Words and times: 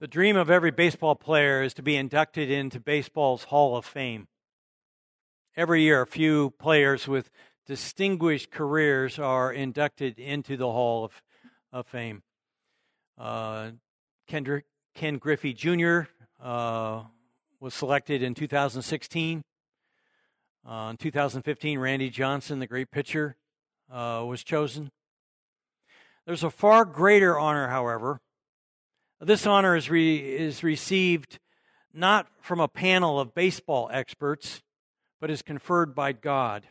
The 0.00 0.08
dream 0.08 0.34
of 0.34 0.48
every 0.48 0.70
baseball 0.70 1.14
player 1.14 1.62
is 1.62 1.74
to 1.74 1.82
be 1.82 1.94
inducted 1.94 2.50
into 2.50 2.80
baseball's 2.80 3.44
Hall 3.44 3.76
of 3.76 3.84
Fame. 3.84 4.28
Every 5.54 5.82
year, 5.82 6.00
a 6.00 6.06
few 6.06 6.52
players 6.52 7.06
with 7.06 7.30
distinguished 7.66 8.50
careers 8.50 9.18
are 9.18 9.52
inducted 9.52 10.18
into 10.18 10.56
the 10.56 10.72
Hall 10.72 11.04
of, 11.04 11.22
of 11.70 11.86
Fame. 11.86 12.22
Uh, 13.18 13.72
Kendrick, 14.26 14.64
Ken 14.94 15.18
Griffey 15.18 15.52
Jr. 15.52 16.04
Uh, 16.42 17.02
was 17.60 17.74
selected 17.74 18.22
in 18.22 18.32
2016. 18.32 19.42
Uh, 20.66 20.88
in 20.92 20.96
2015, 20.96 21.78
Randy 21.78 22.08
Johnson, 22.08 22.58
the 22.58 22.66
great 22.66 22.90
pitcher, 22.90 23.36
uh, 23.92 24.24
was 24.26 24.42
chosen. 24.42 24.92
There's 26.24 26.42
a 26.42 26.48
far 26.48 26.86
greater 26.86 27.38
honor, 27.38 27.68
however, 27.68 28.22
this 29.20 29.46
honor 29.46 29.76
is, 29.76 29.90
re, 29.90 30.16
is 30.16 30.62
received 30.62 31.38
not 31.92 32.26
from 32.40 32.60
a 32.60 32.68
panel 32.68 33.20
of 33.20 33.34
baseball 33.34 33.90
experts, 33.92 34.62
but 35.20 35.30
is 35.30 35.42
conferred 35.42 35.94
by 35.94 36.12
God. 36.12 36.66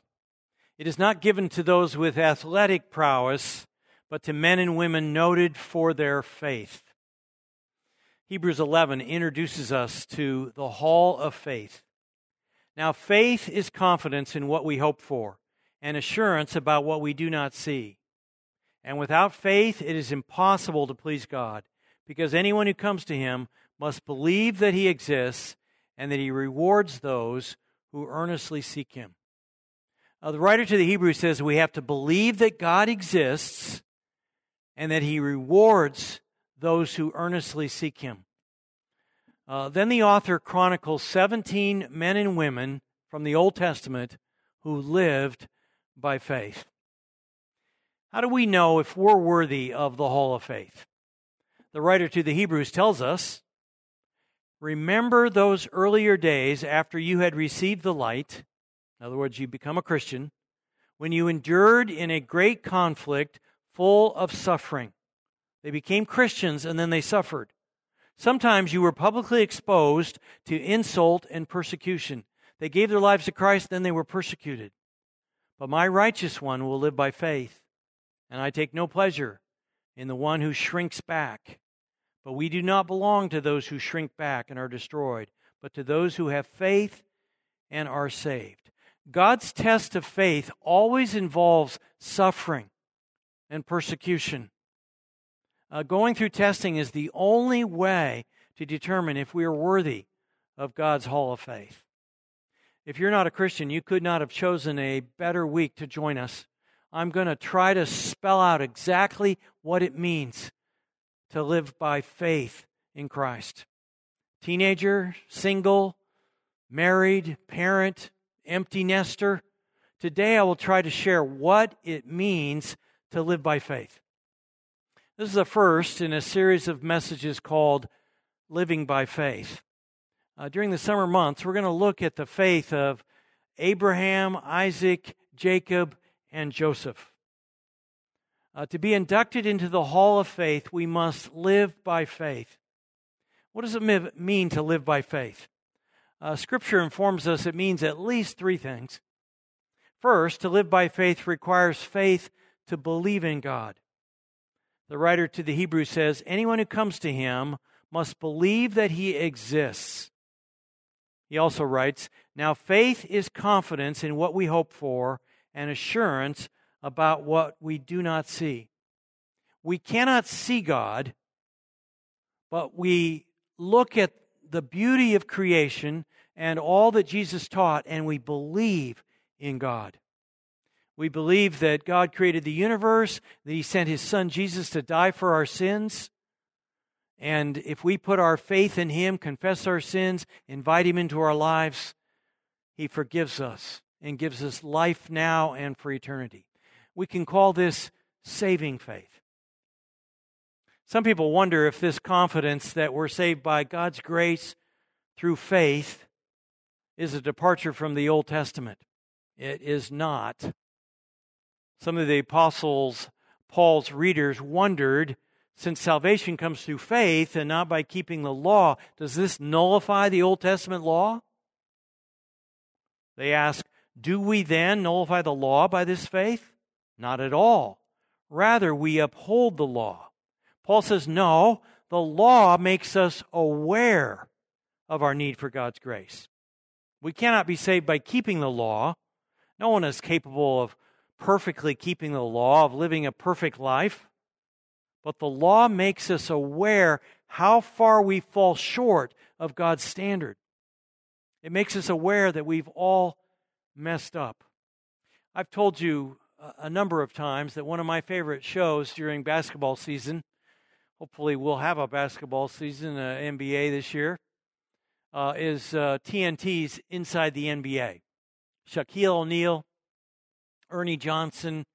It 0.78 0.88
is 0.88 0.98
not 0.98 1.22
given 1.22 1.50
to 1.50 1.64
those 1.64 1.96
with 1.96 2.18
athletic 2.18 2.90
prowess, 2.90 3.68
but 4.10 4.24
to 4.24 4.34
men 4.34 4.60
and 4.60 4.76
women 4.76 5.14
noted 5.14 5.58
for 5.58 5.94
their 5.94 6.24
faith. 6.24 6.82
Hebrews 8.28 8.60
11 8.60 9.02
introduces 9.02 9.72
us 9.72 10.06
to 10.08 10.52
the 10.56 10.70
hall 10.70 11.18
of 11.18 11.36
faith. 11.36 11.84
Now, 12.78 12.94
faith 12.94 13.50
is 13.50 13.70
confidence 13.70 14.36
in 14.36 14.48
what 14.48 14.64
we 14.64 14.78
hope 14.78 15.02
for 15.02 15.38
and 15.82 15.98
assurance 15.98 16.56
about 16.56 16.86
what 16.86 17.02
we 17.02 17.14
do 17.14 17.30
not 17.30 17.54
see. 17.54 17.98
And 18.84 18.98
without 18.98 19.34
faith, 19.34 19.82
it 19.82 19.96
is 19.96 20.12
impossible 20.12 20.88
to 20.88 20.96
please 20.96 21.26
God 21.26 21.64
because 22.10 22.34
anyone 22.34 22.66
who 22.66 22.74
comes 22.74 23.06
to 23.06 23.16
him 23.16 23.48
must 23.80 24.04
believe 24.04 24.58
that 24.58 24.74
he 24.74 24.88
exists 24.88 25.56
and 25.96 26.12
that 26.12 26.18
he 26.18 26.32
rewards 26.32 27.02
those 27.02 27.56
who 27.92 28.08
earnestly 28.08 28.62
seek 28.62 28.94
him. 28.94 29.14
Uh, 30.20 30.32
the 30.32 30.40
writer 30.40 30.66
to 30.66 30.76
the 30.76 30.88
Hebrews 30.88 31.20
says 31.20 31.40
we 31.40 31.58
have 31.58 31.72
to 31.74 31.84
believe 31.84 32.40
that 32.40 32.58
God 32.58 32.90
exists 32.90 33.84
and 34.76 34.92
that 34.92 35.04
he 35.04 35.20
rewards 35.20 36.20
those 36.58 36.96
who 36.96 37.12
earnestly 37.14 37.68
seek 37.68 38.02
him. 38.02 38.26
Uh, 39.48 39.70
then 39.70 39.88
the 39.88 40.02
author 40.02 40.40
chronicles 40.40 41.04
17 41.04 41.90
men 41.92 42.18
and 42.18 42.36
women 42.36 42.82
from 43.08 43.24
the 43.24 43.36
Old 43.36 43.56
Testament 43.56 44.18
who 44.62 44.76
lived 44.76 45.48
by 45.96 46.18
faith. 46.18 46.66
How 48.12 48.22
do 48.22 48.28
we 48.28 48.48
know 48.48 48.80
if 48.80 48.98
we're 48.98 49.16
worthy 49.16 49.72
of 49.72 49.96
the 49.96 50.10
Hall 50.10 50.34
of 50.34 50.42
Faith? 50.42 50.88
The 51.74 51.82
writer 51.82 52.08
to 52.10 52.24
the 52.24 52.34
Hebrews 52.34 52.72
tells 52.72 53.02
us 53.02 53.42
Remember 54.60 55.30
those 55.30 55.70
earlier 55.72 56.18
days 56.18 56.66
after 56.66 57.00
you 57.00 57.20
had 57.20 57.34
received 57.34 57.82
the 57.82 57.94
light, 57.94 58.44
in 59.00 59.06
other 59.06 59.16
words, 59.16 59.40
you 59.40 59.48
become 59.48 59.78
a 59.78 59.82
Christian, 59.82 60.32
when 60.98 61.14
you 61.14 61.30
endured 61.30 61.90
in 61.90 62.12
a 62.12 62.20
great 62.20 62.62
conflict 62.62 63.40
full 63.74 64.14
of 64.16 64.34
suffering. 64.34 64.92
They 65.64 65.72
became 65.72 66.06
Christians 66.06 66.66
and 66.66 66.78
then 66.78 66.90
they 66.90 67.00
suffered. 67.00 67.54
Sometimes 68.18 68.74
you 68.74 68.82
were 68.82 68.92
publicly 68.92 69.42
exposed 69.42 70.20
to 70.46 70.62
insult 70.62 71.26
and 71.32 71.48
persecution. 71.48 72.26
They 72.60 72.68
gave 72.68 72.90
their 72.90 73.00
lives 73.00 73.24
to 73.26 73.32
Christ, 73.32 73.70
then 73.70 73.84
they 73.84 73.94
were 73.94 74.04
persecuted. 74.04 74.74
But 75.58 75.70
my 75.70 75.88
righteous 75.88 76.42
one 76.42 76.66
will 76.66 76.80
live 76.80 76.98
by 76.98 77.12
faith, 77.12 77.62
and 78.30 78.42
I 78.42 78.50
take 78.50 78.74
no 78.74 78.88
pleasure 78.88 79.40
in 80.00 80.08
the 80.08 80.16
one 80.16 80.40
who 80.40 80.54
shrinks 80.54 81.02
back. 81.02 81.60
But 82.24 82.32
we 82.32 82.48
do 82.48 82.62
not 82.62 82.88
belong 82.88 83.28
to 83.30 83.42
those 83.42 83.68
who 83.68 83.78
shrink 83.78 84.16
back 84.16 84.50
and 84.50 84.58
are 84.58 84.70
destroyed, 84.70 85.28
but 85.62 85.74
to 85.74 85.84
those 85.84 86.16
who 86.16 86.30
have 86.30 86.48
faith 86.48 87.04
and 87.70 87.86
are 87.86 88.10
saved. 88.10 88.72
God's 89.12 89.52
test 89.52 89.98
of 89.98 90.06
faith 90.06 90.52
always 90.62 91.16
involves 91.16 91.80
suffering 92.00 92.70
and 93.50 93.66
persecution. 93.66 94.52
Uh, 95.70 95.84
going 95.84 96.16
through 96.16 96.30
testing 96.30 96.78
is 96.78 96.92
the 96.92 97.12
only 97.14 97.66
way 97.66 98.24
to 98.56 98.66
determine 98.66 99.18
if 99.18 99.34
we 99.34 99.44
are 99.44 99.54
worthy 99.54 100.06
of 100.58 100.76
God's 100.76 101.08
hall 101.08 101.34
of 101.34 101.42
faith. 101.42 101.84
If 102.86 103.00
you're 103.00 103.12
not 103.12 103.28
a 103.28 103.32
Christian, 103.32 103.70
you 103.70 103.82
could 103.82 104.02
not 104.02 104.22
have 104.22 104.30
chosen 104.30 104.80
a 104.80 105.02
better 105.02 105.46
week 105.46 105.76
to 105.76 105.86
join 105.86 106.18
us 106.18 106.48
I'm 106.92 107.12
going 107.12 107.28
to 107.28 107.36
try 107.36 107.74
to 107.74 107.86
spell 107.86 108.42
out 108.42 108.62
exactly 108.62 109.38
what 109.62 109.84
it 109.84 109.98
means 109.98 110.52
to 111.30 111.44
live 111.44 111.78
by 111.78 112.02
faith 112.02 112.66
in 112.96 113.10
Christ. 113.10 113.66
Teenager, 114.42 115.16
single, 115.28 115.98
married, 116.70 117.38
parent, 117.48 118.10
empty 118.46 118.84
nester. 118.84 119.44
Today 120.00 120.38
I 120.38 120.44
will 120.44 120.56
try 120.56 120.82
to 120.82 120.90
share 120.90 121.24
what 121.24 121.76
it 121.84 122.08
means 122.08 122.76
to 123.12 123.22
live 123.22 123.44
by 123.44 123.60
faith. 123.60 124.00
This 125.18 125.30
is 125.30 125.36
the 125.36 125.46
first 125.46 126.02
in 126.02 126.14
a 126.14 126.22
series 126.22 126.68
of 126.68 126.82
messages 126.82 127.40
called 127.40 127.88
Living 128.50 128.86
by 128.86 129.06
Faith. 129.06 129.62
Uh, 130.38 130.48
during 130.48 130.72
the 130.72 130.78
summer 130.78 131.06
months, 131.06 131.44
we're 131.44 131.54
going 131.54 131.64
to 131.66 131.70
look 131.70 132.02
at 132.02 132.16
the 132.16 132.26
faith 132.26 132.72
of 132.72 133.04
Abraham, 133.58 134.38
Isaac, 134.42 135.16
Jacob, 135.36 135.98
and 136.32 136.52
Joseph. 136.52 137.12
Uh, 138.56 138.66
to 138.66 138.80
be 138.80 138.94
inducted 138.94 139.46
into 139.46 139.70
the 139.70 139.86
hall 139.86 140.20
of 140.20 140.28
faith, 140.28 140.70
we 140.72 140.86
must 140.86 141.34
live 141.34 141.84
by 141.84 142.06
faith. 142.06 142.58
What 143.54 143.64
does 143.64 143.76
it 143.76 144.20
mean 144.20 144.50
to 144.50 144.62
live 144.62 144.86
by 144.86 145.02
faith? 145.02 145.48
Uh, 146.22 146.36
scripture 146.36 146.82
informs 146.82 147.28
us 147.28 147.46
it 147.46 147.56
means 147.56 147.84
at 147.84 148.00
least 148.00 148.38
three 148.38 148.58
things. 148.58 149.00
First, 150.02 150.42
to 150.42 150.50
live 150.50 150.70
by 150.70 150.88
faith 150.88 151.28
requires 151.28 151.82
faith 151.82 152.30
to 152.68 152.78
believe 152.78 153.24
in 153.24 153.40
God. 153.40 153.76
The 154.88 154.98
writer 154.98 155.28
to 155.28 155.44
the 155.44 155.56
Hebrews 155.56 155.90
says, 155.90 156.24
Anyone 156.26 156.60
who 156.60 156.66
comes 156.66 157.00
to 157.00 157.14
him 157.14 157.58
must 157.92 158.20
believe 158.20 158.76
that 158.76 158.92
he 158.92 159.16
exists. 159.16 160.12
He 161.30 161.38
also 161.38 161.64
writes, 161.64 162.10
Now 162.36 162.54
faith 162.54 163.06
is 163.06 163.30
confidence 163.30 164.04
in 164.04 164.16
what 164.16 164.34
we 164.34 164.48
hope 164.48 164.74
for 164.74 165.20
and 165.60 165.70
assurance 165.70 166.48
about 166.82 167.24
what 167.24 167.58
we 167.60 167.78
do 167.78 168.02
not 168.02 168.30
see. 168.30 168.70
We 169.62 169.78
cannot 169.78 170.26
see 170.26 170.62
God, 170.62 171.14
but 172.50 172.80
we 172.80 173.26
look 173.58 173.98
at 173.98 174.14
the 174.50 174.62
beauty 174.62 175.16
of 175.16 175.28
creation 175.28 176.06
and 176.34 176.60
all 176.60 176.92
that 176.92 177.08
Jesus 177.08 177.50
taught, 177.50 177.84
and 177.86 178.06
we 178.06 178.18
believe 178.18 179.04
in 179.38 179.58
God. 179.58 180.00
We 180.96 181.10
believe 181.10 181.60
that 181.60 181.84
God 181.84 182.16
created 182.16 182.46
the 182.46 182.54
universe, 182.54 183.20
that 183.44 183.52
He 183.52 183.62
sent 183.62 183.90
His 183.90 184.00
Son 184.02 184.30
Jesus 184.30 184.70
to 184.70 184.82
die 184.82 185.12
for 185.12 185.34
our 185.34 185.46
sins. 185.46 186.10
And 187.18 187.58
if 187.58 187.84
we 187.84 187.98
put 187.98 188.18
our 188.18 188.38
faith 188.38 188.78
in 188.78 188.92
Him, 188.92 189.18
confess 189.18 189.68
our 189.68 189.82
sins, 189.82 190.26
invite 190.48 190.86
Him 190.86 190.98
into 190.98 191.20
our 191.20 191.36
lives, 191.36 191.96
He 192.78 192.88
forgives 192.88 193.42
us 193.42 193.82
and 194.02 194.18
gives 194.18 194.44
us 194.44 194.64
life 194.64 195.10
now 195.10 195.54
and 195.54 195.78
for 195.78 195.92
eternity. 195.92 196.46
We 196.96 197.08
can 197.08 197.26
call 197.26 197.54
this 197.54 197.92
saving 198.24 198.80
faith. 198.80 199.22
Some 200.86 201.04
people 201.04 201.32
wonder 201.32 201.68
if 201.68 201.80
this 201.80 202.00
confidence 202.00 202.74
that 202.74 202.94
we're 202.94 203.08
saved 203.08 203.44
by 203.44 203.64
God's 203.64 204.00
grace 204.00 204.56
through 205.18 205.36
faith 205.36 206.06
is 206.98 207.14
a 207.14 207.22
departure 207.22 207.74
from 207.74 207.94
the 207.94 208.10
Old 208.10 208.28
Testament. 208.28 208.80
It 209.38 209.62
is 209.62 209.92
not. 209.92 210.54
Some 211.80 211.98
of 211.98 212.08
the 212.08 212.20
apostles, 212.20 213.10
Paul's 213.48 213.92
readers, 213.92 214.42
wondered 214.42 215.16
since 215.56 215.82
salvation 215.82 216.38
comes 216.38 216.64
through 216.64 216.78
faith 216.78 217.36
and 217.36 217.48
not 217.48 217.68
by 217.68 217.84
keeping 217.84 218.24
the 218.24 218.34
law, 218.34 218.78
does 218.98 219.16
this 219.16 219.40
nullify 219.40 220.08
the 220.08 220.22
Old 220.22 220.40
Testament 220.40 220.84
law? 220.84 221.20
They 223.18 223.34
ask, 223.34 223.66
do 224.00 224.20
we 224.20 224.44
then 224.44 224.84
nullify 224.84 225.22
the 225.22 225.34
law 225.34 225.68
by 225.68 225.84
this 225.84 226.06
faith? 226.06 226.52
Not 226.98 227.20
at 227.20 227.34
all. 227.34 227.82
Rather, 228.30 228.74
we 228.76 229.00
uphold 229.00 229.58
the 229.58 229.66
law. 229.66 230.12
Paul 230.64 230.82
says, 230.82 231.08
no, 231.08 231.62
the 231.90 232.00
law 232.00 232.58
makes 232.58 232.96
us 232.96 233.24
aware 233.34 234.28
of 234.88 235.02
our 235.02 235.16
need 235.16 235.38
for 235.38 235.50
God's 235.50 235.80
grace. 235.80 236.28
We 237.02 237.12
cannot 237.14 237.48
be 237.48 237.56
saved 237.56 237.86
by 237.86 238.00
keeping 238.00 238.40
the 238.40 238.50
law. 238.50 238.96
No 239.60 239.70
one 239.70 239.84
is 239.84 240.02
capable 240.02 240.62
of 240.62 240.76
perfectly 241.18 241.76
keeping 241.76 242.14
the 242.14 242.24
law, 242.24 242.66
of 242.66 242.74
living 242.74 243.06
a 243.06 243.12
perfect 243.12 243.60
life. 243.60 244.08
But 245.04 245.20
the 245.20 245.28
law 245.28 245.68
makes 245.68 246.10
us 246.10 246.30
aware 246.30 247.02
how 247.28 247.62
far 247.62 248.02
we 248.02 248.20
fall 248.20 248.56
short 248.56 249.14
of 249.40 249.56
God's 249.56 249.84
standard. 249.84 250.36
It 251.42 251.52
makes 251.52 251.76
us 251.76 251.90
aware 251.90 252.32
that 252.32 252.46
we've 252.46 252.68
all 252.70 253.18
messed 253.80 254.16
up. 254.16 254.44
I've 255.34 255.50
told 255.50 255.80
you 255.82 256.18
a 256.58 256.70
number 256.70 257.02
of 257.02 257.14
times 257.14 257.54
that 257.54 257.66
one 257.66 257.80
of 257.80 257.86
my 257.86 258.02
favorite 258.02 258.44
shows 258.44 258.94
during 258.94 259.24
basketball 259.24 259.76
season 259.76 260.24
hopefully 261.00 261.36
we'll 261.36 261.58
have 261.58 261.78
a 261.78 261.88
basketball 261.88 262.48
season, 262.50 262.98
uh, 262.98 263.18
NBA 263.22 263.72
this 263.72 263.94
year, 263.94 264.20
uh, 265.14 265.34
is 265.38 265.74
uh, 265.74 265.98
TNT's 266.06 266.80
Inside 266.90 267.34
the 267.34 267.46
NBA. 267.46 268.02
Shaquille 268.70 269.22
O'Neal, 269.22 269.66
Ernie 270.70 270.98
Johnson, 270.98 271.66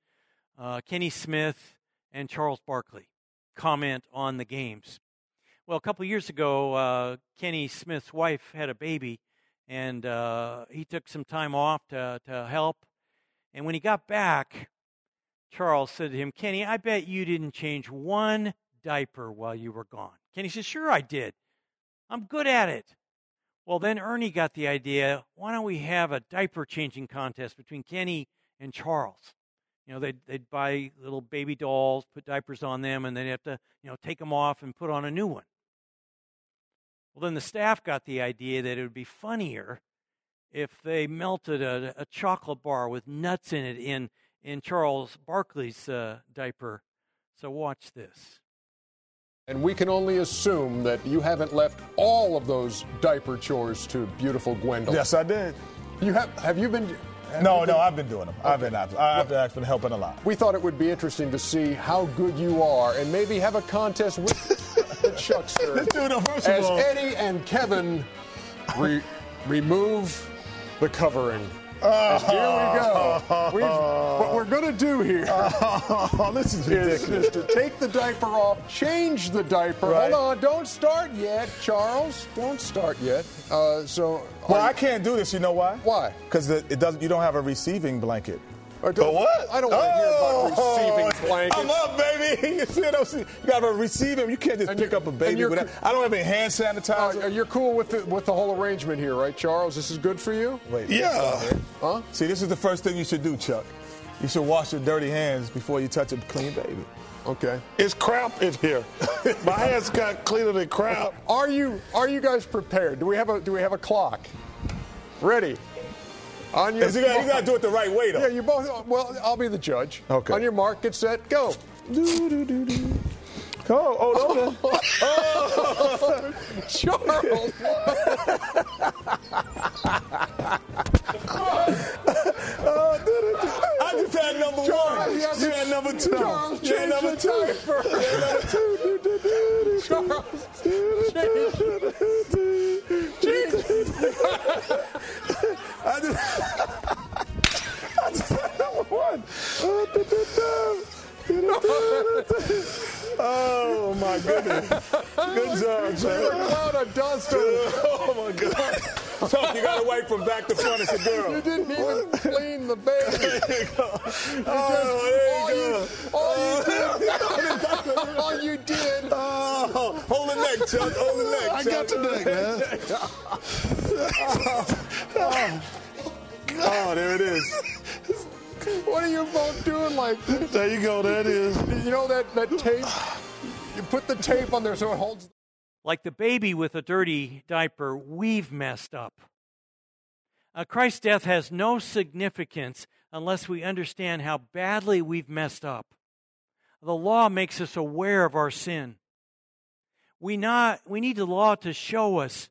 uh, 0.59 0.81
Kenny 0.87 1.11
Smith, 1.11 1.75
and 2.13 2.29
Charles 2.29 2.61
Barkley 2.67 3.09
comment 3.57 4.05
on 4.13 4.37
the 4.37 4.45
games. 4.45 5.01
Well, 5.67 5.79
a 5.79 5.81
couple 5.81 6.05
years 6.05 6.29
ago, 6.29 6.75
uh, 6.75 7.17
Kenny 7.41 7.67
Smith's 7.67 8.13
wife 8.13 8.53
had 8.55 8.69
a 8.69 8.75
baby, 8.75 9.21
and 9.69 10.05
uh, 10.05 10.67
he 10.71 10.85
took 10.85 11.09
some 11.09 11.25
time 11.25 11.55
off 11.55 11.87
to, 11.89 12.21
to 12.27 12.47
help. 12.47 12.85
And 13.53 13.65
when 13.65 13.75
he 13.75 13.81
got 13.81 14.07
back, 14.07 14.71
Charles 15.51 15.91
said 15.91 16.11
to 16.13 16.17
him, 16.17 16.33
Kenny, 16.33 16.65
I 16.65 16.77
bet 16.77 17.07
you 17.07 17.25
didn't 17.25 17.53
change 17.53 17.89
one 17.89 18.55
diaper 18.83 19.31
while 19.31 19.55
you 19.55 19.73
were 19.73 19.85
gone. 19.85 20.19
Kenny 20.35 20.49
said, 20.49 20.65
Sure, 20.65 20.91
I 20.91 21.01
did. 21.01 21.33
I'm 22.11 22.25
good 22.25 22.47
at 22.47 22.69
it. 22.69 22.97
Well, 23.67 23.79
then 23.79 23.99
Ernie 23.99 24.31
got 24.31 24.55
the 24.55 24.69
idea 24.69 25.25
why 25.37 25.53
don't 25.53 25.65
we 25.65 25.79
have 25.79 26.13
a 26.13 26.21
diaper 26.21 26.67
changing 26.67 27.07
contest 27.07 27.57
between 27.57 27.83
Kenny 27.83 28.29
and 28.61 28.73
Charles? 28.73 29.33
You 29.87 29.95
know, 29.95 30.01
they'd, 30.01 30.19
they'd 30.27 30.51
buy 30.51 30.91
little 31.01 31.21
baby 31.21 31.55
dolls, 31.55 32.05
put 32.15 32.25
diapers 32.25 32.63
on 32.63 32.83
them, 32.83 33.05
and 33.05 33.17
then 33.17 33.27
have 33.27 33.43
to, 33.45 33.59
you 33.83 33.91
know, 33.91 33.97
take 34.03 34.19
them 34.19 34.33
off 34.33 34.63
and 34.63 34.75
put 34.75 34.91
on 34.91 35.05
a 35.05 35.11
new 35.11 35.27
one. 35.27 35.45
Well, 37.15 37.23
then 37.23 37.35
the 37.35 37.41
staff 37.41 37.83
got 37.83 38.05
the 38.05 38.21
idea 38.21 38.61
that 38.63 38.77
it 38.77 38.83
would 38.83 38.95
be 38.95 39.05
funnier 39.05 39.81
if 40.51 40.83
they 40.83 41.07
melted 41.07 41.63
a, 41.63 41.95
a 41.97 42.05
chocolate 42.07 42.63
bar 42.63 42.89
with 42.89 43.07
nuts 43.07 43.53
in 43.53 43.65
it 43.65 43.79
in, 43.79 44.11
in 44.43 44.61
Charles 44.61 45.17
Barkley's 45.25 45.89
uh, 45.89 46.19
diaper. 46.33 46.83
So 47.41 47.51
watch 47.51 47.93
this. 47.95 48.41
And 49.47 49.63
we 49.63 49.75
can 49.75 49.89
only 49.89 50.19
assume 50.19 50.83
that 50.85 51.05
you 51.07 51.21
haven't 51.21 51.53
left 51.53 51.81
all 51.97 52.37
of 52.37 52.47
those 52.47 52.85
diaper 53.01 53.37
chores 53.37 53.87
to 53.89 54.07
beautiful 54.19 54.55
Gwendolyn. 54.55 54.97
Yes, 54.97 55.13
I 55.13 55.23
did. 55.23 55.55
You 56.01 56.15
have? 56.15 56.31
Have 56.39 56.57
you 56.57 56.69
been? 56.69 56.97
Have 57.31 57.43
no, 57.43 57.61
you 57.61 57.67
no, 57.67 57.79
I've 57.79 57.95
been 57.95 58.09
doing 58.09 58.27
them. 58.27 58.35
Okay. 58.41 58.49
I've 58.49 58.61
been, 58.61 58.75
I've, 58.75 58.97
I've 58.97 59.31
well, 59.31 59.49
been 59.49 59.63
helping 59.63 59.93
a 59.93 59.97
lot. 59.97 60.25
We 60.25 60.35
thought 60.35 60.55
it 60.55 60.63
would 60.63 60.79
be 60.79 60.91
interesting 60.91 61.31
to 61.31 61.39
see 61.39 61.75
how 61.75 62.07
good 62.17 62.39
you 62.39 62.63
are, 62.63 62.95
and 62.95 63.13
maybe 63.13 63.39
have 63.39 63.55
a 63.55 63.63
contest 63.63 64.19
with 64.19 64.64
Dude, 65.93 66.13
as 66.47 66.65
all, 66.65 66.79
Eddie 66.79 67.17
and 67.17 67.45
Kevin 67.47 68.05
re- 68.77 69.03
remove 69.47 70.31
the 70.81 70.89
covering 70.89 71.49
here 71.85 72.21
we 72.21 72.79
go. 72.79 73.51
We've, 73.53 73.65
what 73.65 74.35
we're 74.35 74.45
going 74.45 74.65
to 74.65 74.73
do 74.73 75.01
here 75.01 75.27
oh, 75.29 76.31
this 76.35 76.55
is, 76.55 76.69
is, 76.69 77.09
is, 77.09 77.31
to 77.31 77.47
take 77.47 77.79
the 77.79 77.89
diaper 77.89 78.27
off, 78.27 78.59
change 78.69 79.31
the 79.31 79.43
diaper. 79.43 79.89
Right. 79.89 80.13
Hold 80.13 80.37
on, 80.37 80.41
don't 80.41 80.67
start 80.69 81.13
yet, 81.15 81.51
Charles. 81.61 82.27
Don't 82.35 82.61
start 82.61 82.99
yet. 83.01 83.25
Uh, 83.51 83.85
so, 83.87 84.27
well, 84.49 84.63
I 84.63 84.73
can't 84.73 85.05
do 85.05 85.17
this. 85.17 85.33
You 85.33 85.41
know 85.41 85.53
why? 85.53 85.77
Why? 85.85 86.13
Because 86.25 86.51
it 86.51 86.79
doesn't. 86.79 87.03
You 87.03 87.09
don't 87.09 87.23
have 87.23 87.35
a 87.35 87.41
receiving 87.41 88.01
blanket. 88.01 88.41
But 88.93 89.15
what? 89.15 89.51
I 89.51 89.61
don't 89.61 89.71
want 89.71 89.83
to 89.83 89.91
oh, 89.91 89.97
hear 89.97 90.09
about 90.09 90.59
oh, 90.59 91.07
receiving 91.07 91.29
blankets. 91.29 91.61
I'm 91.61 91.71
up, 91.71 91.97
baby. 91.97 92.57
you, 92.57 92.67
see, 93.05 93.19
you 93.19 93.27
got 93.47 93.61
to 93.61 93.69
receive 93.69 94.19
him. 94.19 94.31
You 94.31 94.37
can't 94.37 94.59
just 94.59 94.71
and 94.71 94.79
pick 94.79 94.93
up 94.93 95.07
a 95.07 95.13
baby 95.13 95.45
without. 95.47 95.69
I 95.83 95.93
don't 95.93 96.03
have 96.03 96.13
any 96.13 96.23
hand 96.23 96.53
sanitizer. 96.53 97.25
Uh, 97.25 97.27
you're 97.29 97.47
cool 97.47 97.75
with 97.75 97.91
the, 97.91 98.05
with 98.05 98.27
the 98.27 98.33
whole 98.33 98.61
arrangement 98.61 98.99
here, 98.99 99.15
right, 99.15 99.37
Charles? 99.37 99.75
This 99.75 99.91
is 99.91 99.99
good 99.99 100.21
for 100.21 100.33
you. 100.33 100.61
Wait. 100.71 100.91
Yeah. 100.91 101.43
Huh? 101.81 102.03
See, 102.13 102.27
this 102.27 102.43
is 102.43 102.49
the 102.49 102.57
first 102.57 102.85
thing 102.85 102.97
you 102.97 103.05
should 103.05 103.23
do, 103.23 103.37
Chuck. 103.37 103.65
You 104.21 104.29
should 104.29 104.43
wash 104.43 104.73
your 104.73 104.83
dirty 104.83 105.11
hands 105.11 105.51
before 105.51 105.81
you 105.81 105.89
touch 105.89 106.13
a 106.13 106.17
clean 106.17 106.53
baby. 106.55 106.85
Okay. 107.27 107.61
It's 107.79 107.95
crap 107.95 108.43
in 108.43 108.53
here. 108.55 108.85
My 109.45 109.59
hands 109.59 109.89
got 109.89 110.25
cleaner 110.25 110.53
than 110.53 110.69
crap. 110.69 111.15
Are 111.27 111.49
you 111.49 111.81
are 111.95 112.09
you 112.09 112.21
guys 112.21 112.45
prepared? 112.45 113.01
Do 113.01 113.07
we 113.07 113.17
have 113.17 113.31
a 113.31 113.41
do 113.41 113.53
we 113.53 113.61
have 113.61 113.73
a 113.73 113.79
clock? 113.79 114.21
Ready? 115.21 115.57
On 116.55 116.77
your, 116.77 116.89
you 116.89 117.01
got 117.03 117.41
to 117.41 117.45
do 117.45 117.57
it 117.57 117.63
the 117.63 117.69
right 117.69 117.91
way, 117.91 118.13
though. 118.13 118.21
Yeah, 118.21 118.29
you 118.29 118.43
both. 118.43 118.87
Well, 118.87 119.17
I'll 119.25 119.37
be 119.37 119.49
the 119.49 119.59
judge. 119.59 120.03
Okay. 120.09 120.33
On 120.33 120.41
your 120.41 120.53
mark, 120.53 120.83
get 120.83 120.95
set, 120.95 121.29
go. 121.29 121.53
Do 121.93 122.29
do 122.29 122.45
do 122.45 122.65
do. 122.65 122.95
Oh, 123.71 123.97
oh, 123.99 124.35
no, 124.35 124.71
oh, 125.03 126.35
Charles. 126.69 127.53
I 133.81 133.91
just 133.93 134.15
had 134.15 134.39
number 134.39 134.67
Charles, 134.67 135.09
one. 135.09 135.41
You 135.41 135.51
had 135.51 135.69
number 135.69 135.93
two. 135.99 136.11
Charles, 136.11 136.63
you 136.63 136.77
had 136.77 136.89
number 136.91 137.17
two. 137.17 137.29
You 137.31 137.45
had 137.47 138.21
number 138.21 138.43
two. 138.47 139.81
Charles. 139.83 140.25
I 145.85 146.01
just, 146.01 146.19
I 148.03 148.11
just 148.11 148.29
had 148.29 148.59
number 148.59 148.85
one. 148.89 149.23
Oh 153.17 153.95
my 154.01 154.19
goodness! 154.19 154.69
Good 155.17 155.59
job. 155.61 156.33
A 156.33 156.47
cloud 156.47 156.75
of 156.75 156.95
dust. 156.95 157.29
Oh 157.33 158.15
my 158.17 158.33
God! 158.33 158.81
Chuck, 159.31 159.55
you 159.55 159.63
got 159.63 159.81
to 159.81 159.87
wipe 159.87 160.09
from 160.09 160.25
back 160.25 160.47
to 160.49 160.55
front 160.55 160.81
as 160.81 160.93
a 160.93 160.99
girl. 161.05 161.37
You 161.37 161.43
didn't 161.43 161.71
even 161.71 162.11
clean 162.13 162.67
the 162.67 162.77
baby. 162.77 163.05
There 163.45 163.61
you 163.61 163.69
go. 163.77 164.01
Oh, 164.47 165.01
there 165.03 165.55
you 165.55 165.73
go. 165.73 165.87
all, 166.13 166.35
you, 166.45 166.49
oh. 167.15 168.15
all 168.19 168.41
you 168.43 168.57
did. 168.57 169.05
Oh, 169.13 170.05
hold 170.09 170.31
the 170.31 170.35
neck, 170.35 170.69
Chuck. 170.69 170.93
Hold 170.97 171.21
the 171.21 171.25
neck. 171.31 171.51
I 171.53 171.65
got 171.65 171.89
the 171.89 171.99
neck, 172.03 172.27
man. 172.27 172.63
oh. 175.17 175.63
oh, 176.61 176.95
there 176.95 177.15
it 177.15 177.21
is. 177.21 177.55
What 178.85 179.05
are 179.05 179.09
you 179.09 179.25
both 179.33 179.65
doing 179.65 179.97
like 179.97 180.25
this? 180.27 180.51
There 180.51 180.69
you 180.69 180.81
go. 180.81 181.03
That 181.03 181.27
is. 181.27 181.57
You 181.85 181.91
know 181.91 182.09
that, 182.09 182.35
that 182.35 182.51
tape? 182.59 182.87
You 183.77 183.83
put 183.83 184.07
the 184.07 184.17
tape 184.17 184.53
on 184.53 184.63
there 184.63 184.77
so 184.77 184.93
it 184.93 184.97
holds. 184.97 185.29
Like 185.85 186.03
the 186.03 186.11
baby 186.11 186.55
with 186.55 186.75
a 186.75 186.83
dirty 186.83 187.45
diaper, 187.47 187.97
we've 187.97 188.51
messed 188.51 188.95
up. 188.95 189.21
Uh, 190.55 190.65
Christ's 190.65 191.01
death 191.01 191.25
has 191.25 191.53
no 191.53 191.79
significance 191.79 192.87
unless 193.13 193.49
we 193.49 193.63
understand 193.63 194.23
how 194.23 194.39
badly 194.53 195.03
we've 195.03 195.29
messed 195.29 195.65
up. 195.65 195.87
The 196.83 196.95
law 196.95 197.29
makes 197.29 197.61
us 197.61 197.77
aware 197.77 198.25
of 198.25 198.35
our 198.35 198.51
sin. 198.51 198.97
We, 200.21 200.37
not, 200.37 200.81
we 200.87 201.01
need 201.01 201.17
the 201.17 201.27
law 201.27 201.55
to 201.57 201.73
show 201.73 202.19
us 202.19 202.49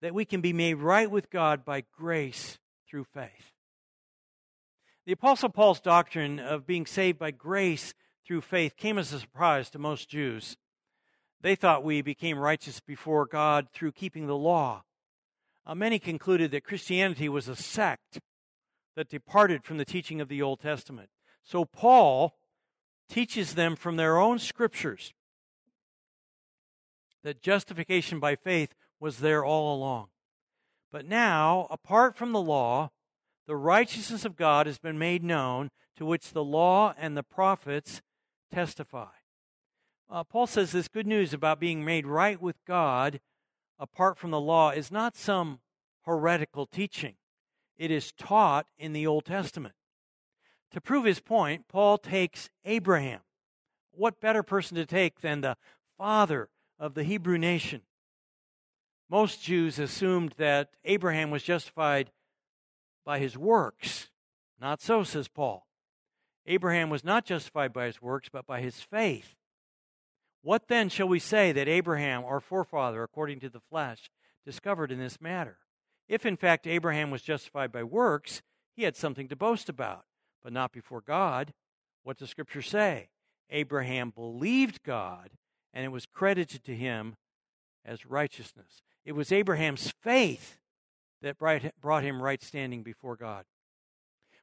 that 0.00 0.14
we 0.14 0.24
can 0.24 0.40
be 0.40 0.52
made 0.52 0.74
right 0.74 1.10
with 1.10 1.30
God 1.30 1.64
by 1.64 1.84
grace 1.98 2.58
through 2.88 3.04
faith. 3.04 3.52
The 5.06 5.12
Apostle 5.12 5.48
Paul's 5.50 5.80
doctrine 5.80 6.38
of 6.38 6.66
being 6.66 6.86
saved 6.86 7.18
by 7.18 7.30
grace 7.30 7.94
through 8.26 8.40
faith 8.42 8.76
came 8.76 8.96
as 8.96 9.12
a 9.12 9.20
surprise 9.20 9.68
to 9.70 9.78
most 9.78 10.08
Jews. 10.08 10.56
They 11.42 11.54
thought 11.54 11.84
we 11.84 12.02
became 12.02 12.38
righteous 12.38 12.80
before 12.80 13.26
God 13.26 13.68
through 13.72 13.92
keeping 13.92 14.26
the 14.26 14.36
law. 14.36 14.84
Uh, 15.66 15.74
many 15.74 15.98
concluded 15.98 16.50
that 16.50 16.64
Christianity 16.64 17.28
was 17.28 17.48
a 17.48 17.56
sect 17.56 18.20
that 18.96 19.08
departed 19.08 19.64
from 19.64 19.78
the 19.78 19.84
teaching 19.84 20.20
of 20.20 20.28
the 20.28 20.42
Old 20.42 20.60
Testament. 20.60 21.08
So 21.42 21.64
Paul 21.64 22.36
teaches 23.08 23.54
them 23.54 23.76
from 23.76 23.96
their 23.96 24.18
own 24.18 24.38
scriptures 24.38 25.12
that 27.22 27.42
justification 27.42 28.18
by 28.18 28.34
faith 28.34 28.74
was 28.98 29.18
there 29.18 29.44
all 29.44 29.74
along. 29.74 30.08
But 30.92 31.06
now, 31.06 31.66
apart 31.70 32.16
from 32.16 32.32
the 32.32 32.40
law, 32.40 32.90
the 33.46 33.56
righteousness 33.56 34.24
of 34.24 34.36
God 34.36 34.66
has 34.66 34.78
been 34.78 34.98
made 34.98 35.22
known, 35.22 35.70
to 35.96 36.06
which 36.06 36.32
the 36.32 36.44
law 36.44 36.94
and 36.98 37.16
the 37.16 37.22
prophets 37.22 38.00
testify. 38.50 39.19
Uh, 40.10 40.24
Paul 40.24 40.48
says 40.48 40.72
this 40.72 40.88
good 40.88 41.06
news 41.06 41.32
about 41.32 41.60
being 41.60 41.84
made 41.84 42.04
right 42.04 42.40
with 42.42 42.56
God 42.66 43.20
apart 43.78 44.18
from 44.18 44.32
the 44.32 44.40
law 44.40 44.70
is 44.70 44.90
not 44.90 45.16
some 45.16 45.60
heretical 46.04 46.66
teaching, 46.66 47.14
it 47.78 47.90
is 47.90 48.12
taught 48.12 48.66
in 48.76 48.92
the 48.92 49.06
Old 49.06 49.24
Testament. 49.24 49.74
To 50.72 50.80
prove 50.80 51.04
his 51.04 51.20
point, 51.20 51.68
Paul 51.68 51.96
takes 51.96 52.50
Abraham. 52.64 53.20
What 53.92 54.20
better 54.20 54.42
person 54.42 54.76
to 54.76 54.86
take 54.86 55.20
than 55.20 55.40
the 55.40 55.56
father 55.96 56.48
of 56.78 56.94
the 56.94 57.04
Hebrew 57.04 57.38
nation? 57.38 57.82
Most 59.08 59.42
Jews 59.42 59.78
assumed 59.78 60.34
that 60.38 60.70
Abraham 60.84 61.30
was 61.30 61.42
justified 61.42 62.10
by 63.04 63.18
his 63.18 63.36
works. 63.36 64.10
Not 64.60 64.80
so, 64.80 65.02
says 65.02 65.28
Paul. 65.28 65.66
Abraham 66.46 66.90
was 66.90 67.04
not 67.04 67.24
justified 67.24 67.72
by 67.72 67.86
his 67.86 68.02
works, 68.02 68.28
but 68.32 68.46
by 68.46 68.60
his 68.60 68.80
faith. 68.80 69.36
What 70.42 70.68
then 70.68 70.88
shall 70.88 71.08
we 71.08 71.18
say 71.18 71.52
that 71.52 71.68
Abraham, 71.68 72.24
our 72.24 72.40
forefather, 72.40 73.02
according 73.02 73.40
to 73.40 73.50
the 73.50 73.60
flesh, 73.60 74.10
discovered 74.44 74.90
in 74.90 74.98
this 74.98 75.20
matter? 75.20 75.58
If 76.08 76.24
in 76.24 76.36
fact 76.36 76.66
Abraham 76.66 77.10
was 77.10 77.22
justified 77.22 77.70
by 77.70 77.84
works, 77.84 78.42
he 78.74 78.84
had 78.84 78.96
something 78.96 79.28
to 79.28 79.36
boast 79.36 79.68
about, 79.68 80.04
but 80.42 80.52
not 80.52 80.72
before 80.72 81.02
God. 81.02 81.52
What 82.02 82.16
does 82.16 82.30
Scripture 82.30 82.62
say? 82.62 83.10
Abraham 83.50 84.10
believed 84.10 84.82
God, 84.82 85.30
and 85.74 85.84
it 85.84 85.92
was 85.92 86.06
credited 86.06 86.64
to 86.64 86.74
him 86.74 87.16
as 87.84 88.06
righteousness. 88.06 88.82
It 89.04 89.12
was 89.12 89.32
Abraham's 89.32 89.92
faith 90.02 90.56
that 91.20 91.36
brought 91.38 92.02
him 92.02 92.22
right 92.22 92.42
standing 92.42 92.82
before 92.82 93.16
God. 93.16 93.44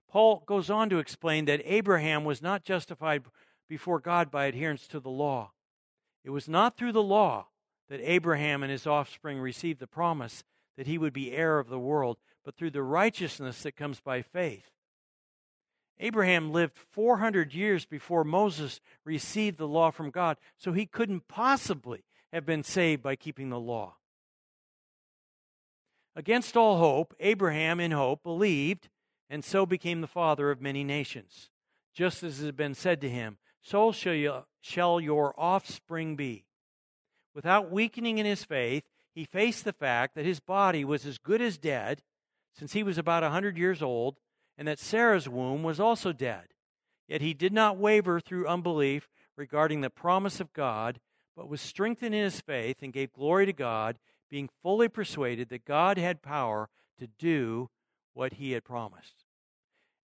Paul 0.07 0.43
goes 0.45 0.69
on 0.69 0.89
to 0.89 0.99
explain 0.99 1.45
that 1.45 1.61
Abraham 1.65 2.23
was 2.23 2.41
not 2.41 2.63
justified 2.63 3.23
before 3.67 3.99
God 3.99 4.29
by 4.29 4.45
adherence 4.45 4.87
to 4.87 4.99
the 4.99 5.09
law. 5.09 5.51
It 6.27 6.31
was 6.31 6.49
not 6.49 6.75
through 6.75 6.91
the 6.91 7.01
law 7.01 7.47
that 7.87 8.01
Abraham 8.03 8.61
and 8.61 8.69
his 8.69 8.85
offspring 8.85 9.39
received 9.39 9.79
the 9.79 9.87
promise 9.87 10.43
that 10.75 10.85
he 10.85 10.97
would 10.97 11.13
be 11.13 11.31
heir 11.31 11.57
of 11.57 11.69
the 11.69 11.79
world, 11.79 12.17
but 12.43 12.57
through 12.57 12.71
the 12.71 12.83
righteousness 12.83 13.63
that 13.63 13.77
comes 13.77 14.01
by 14.01 14.21
faith. 14.21 14.69
Abraham 16.01 16.51
lived 16.51 16.77
400 16.91 17.53
years 17.53 17.85
before 17.85 18.25
Moses 18.25 18.81
received 19.05 19.57
the 19.57 19.69
law 19.69 19.89
from 19.89 20.09
God, 20.09 20.35
so 20.57 20.73
he 20.73 20.85
couldn't 20.85 21.29
possibly 21.29 22.03
have 22.33 22.45
been 22.45 22.61
saved 22.61 23.01
by 23.01 23.15
keeping 23.15 23.49
the 23.49 23.57
law. 23.57 23.95
Against 26.13 26.57
all 26.57 26.77
hope, 26.77 27.15
Abraham, 27.21 27.79
in 27.79 27.91
hope, 27.91 28.21
believed 28.21 28.89
and 29.29 29.45
so 29.45 29.65
became 29.65 30.01
the 30.01 30.07
father 30.07 30.51
of 30.51 30.59
many 30.59 30.83
nations. 30.83 31.51
Just 31.93 32.21
as 32.21 32.41
it 32.41 32.47
had 32.47 32.57
been 32.57 32.75
said 32.75 32.99
to 32.99 33.09
him, 33.09 33.37
So 33.61 33.93
shall, 33.93 34.13
you, 34.13 34.43
shall 34.67 34.99
your 34.99 35.33
offspring 35.37 36.15
be. 36.15 36.45
Without 37.33 37.71
weakening 37.71 38.17
in 38.17 38.25
his 38.25 38.43
faith, 38.43 38.83
he 39.13 39.23
faced 39.23 39.63
the 39.63 39.73
fact 39.73 40.15
that 40.15 40.25
his 40.25 40.39
body 40.39 40.83
was 40.83 41.05
as 41.05 41.17
good 41.17 41.41
as 41.41 41.57
dead, 41.57 42.01
since 42.53 42.73
he 42.73 42.83
was 42.83 42.97
about 42.97 43.23
a 43.23 43.27
100 43.27 43.57
years 43.57 43.81
old, 43.81 44.17
and 44.57 44.67
that 44.67 44.79
Sarah's 44.79 45.29
womb 45.29 45.63
was 45.63 45.79
also 45.79 46.11
dead. 46.11 46.47
Yet 47.07 47.21
he 47.21 47.33
did 47.33 47.53
not 47.53 47.77
waver 47.77 48.19
through 48.19 48.47
unbelief 48.47 49.07
regarding 49.35 49.81
the 49.81 49.89
promise 49.89 50.39
of 50.39 50.53
God, 50.53 50.99
but 51.35 51.47
was 51.47 51.61
strengthened 51.61 52.13
in 52.13 52.23
his 52.23 52.41
faith 52.41 52.77
and 52.81 52.91
gave 52.91 53.13
glory 53.13 53.45
to 53.45 53.53
God, 53.53 53.97
being 54.29 54.49
fully 54.61 54.89
persuaded 54.89 55.49
that 55.49 55.65
God 55.65 55.97
had 55.97 56.21
power 56.21 56.69
to 56.99 57.07
do 57.07 57.69
what 58.13 58.33
he 58.33 58.51
had 58.51 58.65
promised. 58.65 59.23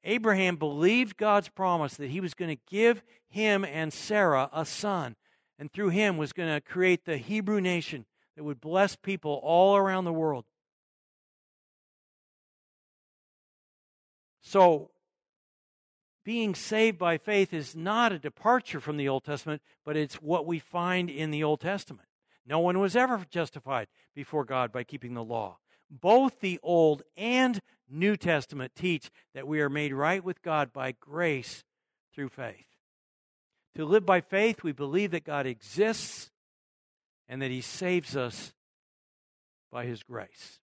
Abraham 0.03 0.57
believed 0.57 1.17
God's 1.17 1.49
promise 1.49 1.95
that 1.95 2.09
he 2.09 2.19
was 2.19 2.33
going 2.33 2.55
to 2.55 2.61
give 2.69 3.01
him 3.29 3.63
and 3.63 3.93
Sarah 3.93 4.49
a 4.51 4.65
son, 4.65 5.15
and 5.57 5.71
through 5.71 5.89
him 5.89 6.17
was 6.17 6.33
going 6.33 6.53
to 6.53 6.61
create 6.61 7.05
the 7.05 7.17
Hebrew 7.17 7.61
nation 7.61 8.05
that 8.35 8.43
would 8.43 8.59
bless 8.59 8.95
people 8.95 9.39
all 9.43 9.75
around 9.77 10.05
the 10.05 10.13
world. 10.13 10.45
So, 14.41 14.91
being 16.25 16.55
saved 16.55 16.97
by 16.97 17.17
faith 17.17 17.53
is 17.53 17.75
not 17.75 18.11
a 18.11 18.19
departure 18.19 18.79
from 18.79 18.97
the 18.97 19.09
Old 19.09 19.23
Testament, 19.23 19.61
but 19.85 19.97
it's 19.97 20.15
what 20.15 20.45
we 20.45 20.59
find 20.59 21.09
in 21.09 21.31
the 21.31 21.43
Old 21.43 21.59
Testament. 21.59 22.07
No 22.45 22.59
one 22.59 22.79
was 22.79 22.95
ever 22.95 23.25
justified 23.29 23.87
before 24.15 24.45
God 24.45 24.71
by 24.71 24.83
keeping 24.83 25.13
the 25.13 25.23
law. 25.23 25.57
Both 26.01 26.39
the 26.39 26.59
Old 26.63 27.03
and 27.15 27.59
New 27.89 28.17
Testament 28.17 28.73
teach 28.75 29.11
that 29.35 29.47
we 29.47 29.61
are 29.61 29.69
made 29.69 29.93
right 29.93 30.23
with 30.23 30.41
God 30.41 30.73
by 30.73 30.93
grace 30.93 31.63
through 32.13 32.29
faith. 32.29 32.65
To 33.75 33.85
live 33.85 34.05
by 34.05 34.21
faith, 34.21 34.63
we 34.63 34.71
believe 34.71 35.11
that 35.11 35.23
God 35.23 35.45
exists 35.45 36.31
and 37.27 37.41
that 37.41 37.51
He 37.51 37.61
saves 37.61 38.15
us 38.15 38.53
by 39.71 39.85
His 39.85 40.03
grace. 40.03 40.59